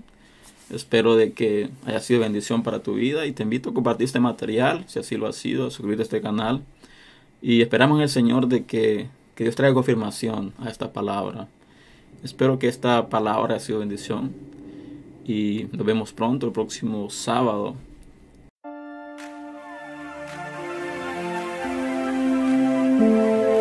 Espero 0.70 1.16
de 1.16 1.34
que 1.34 1.70
haya 1.86 2.00
sido 2.00 2.22
bendición 2.22 2.64
para 2.64 2.82
tu 2.82 2.96
vida 2.96 3.26
y 3.26 3.32
te 3.32 3.44
invito 3.44 3.70
a 3.70 3.74
compartir 3.74 4.06
este 4.06 4.20
material, 4.20 4.86
si 4.88 5.00
así 5.00 5.18
lo 5.18 5.28
ha 5.28 5.34
sido, 5.34 5.68
a 5.68 5.72
suscribirte 5.72 6.04
a 6.04 6.06
este 6.06 6.22
canal. 6.22 6.64
Y 7.42 7.62
esperamos 7.62 7.98
en 7.98 8.04
el 8.04 8.10
Señor 8.10 8.48
de 8.48 8.64
que, 8.64 9.10
que 9.36 9.44
Dios 9.44 9.56
traiga 9.56 9.74
confirmación 9.74 10.54
a 10.60 10.70
esta 10.70 10.94
palabra. 10.94 11.48
Espero 12.24 12.58
que 12.60 12.68
esta 12.68 13.10
palabra 13.10 13.56
haya 13.56 13.64
sido 13.64 13.80
bendición 13.80 14.32
y 15.26 15.68
nos 15.72 15.86
vemos 15.86 16.14
pronto 16.14 16.48
el 16.48 16.54
próximo 16.54 17.10
sábado 17.10 17.76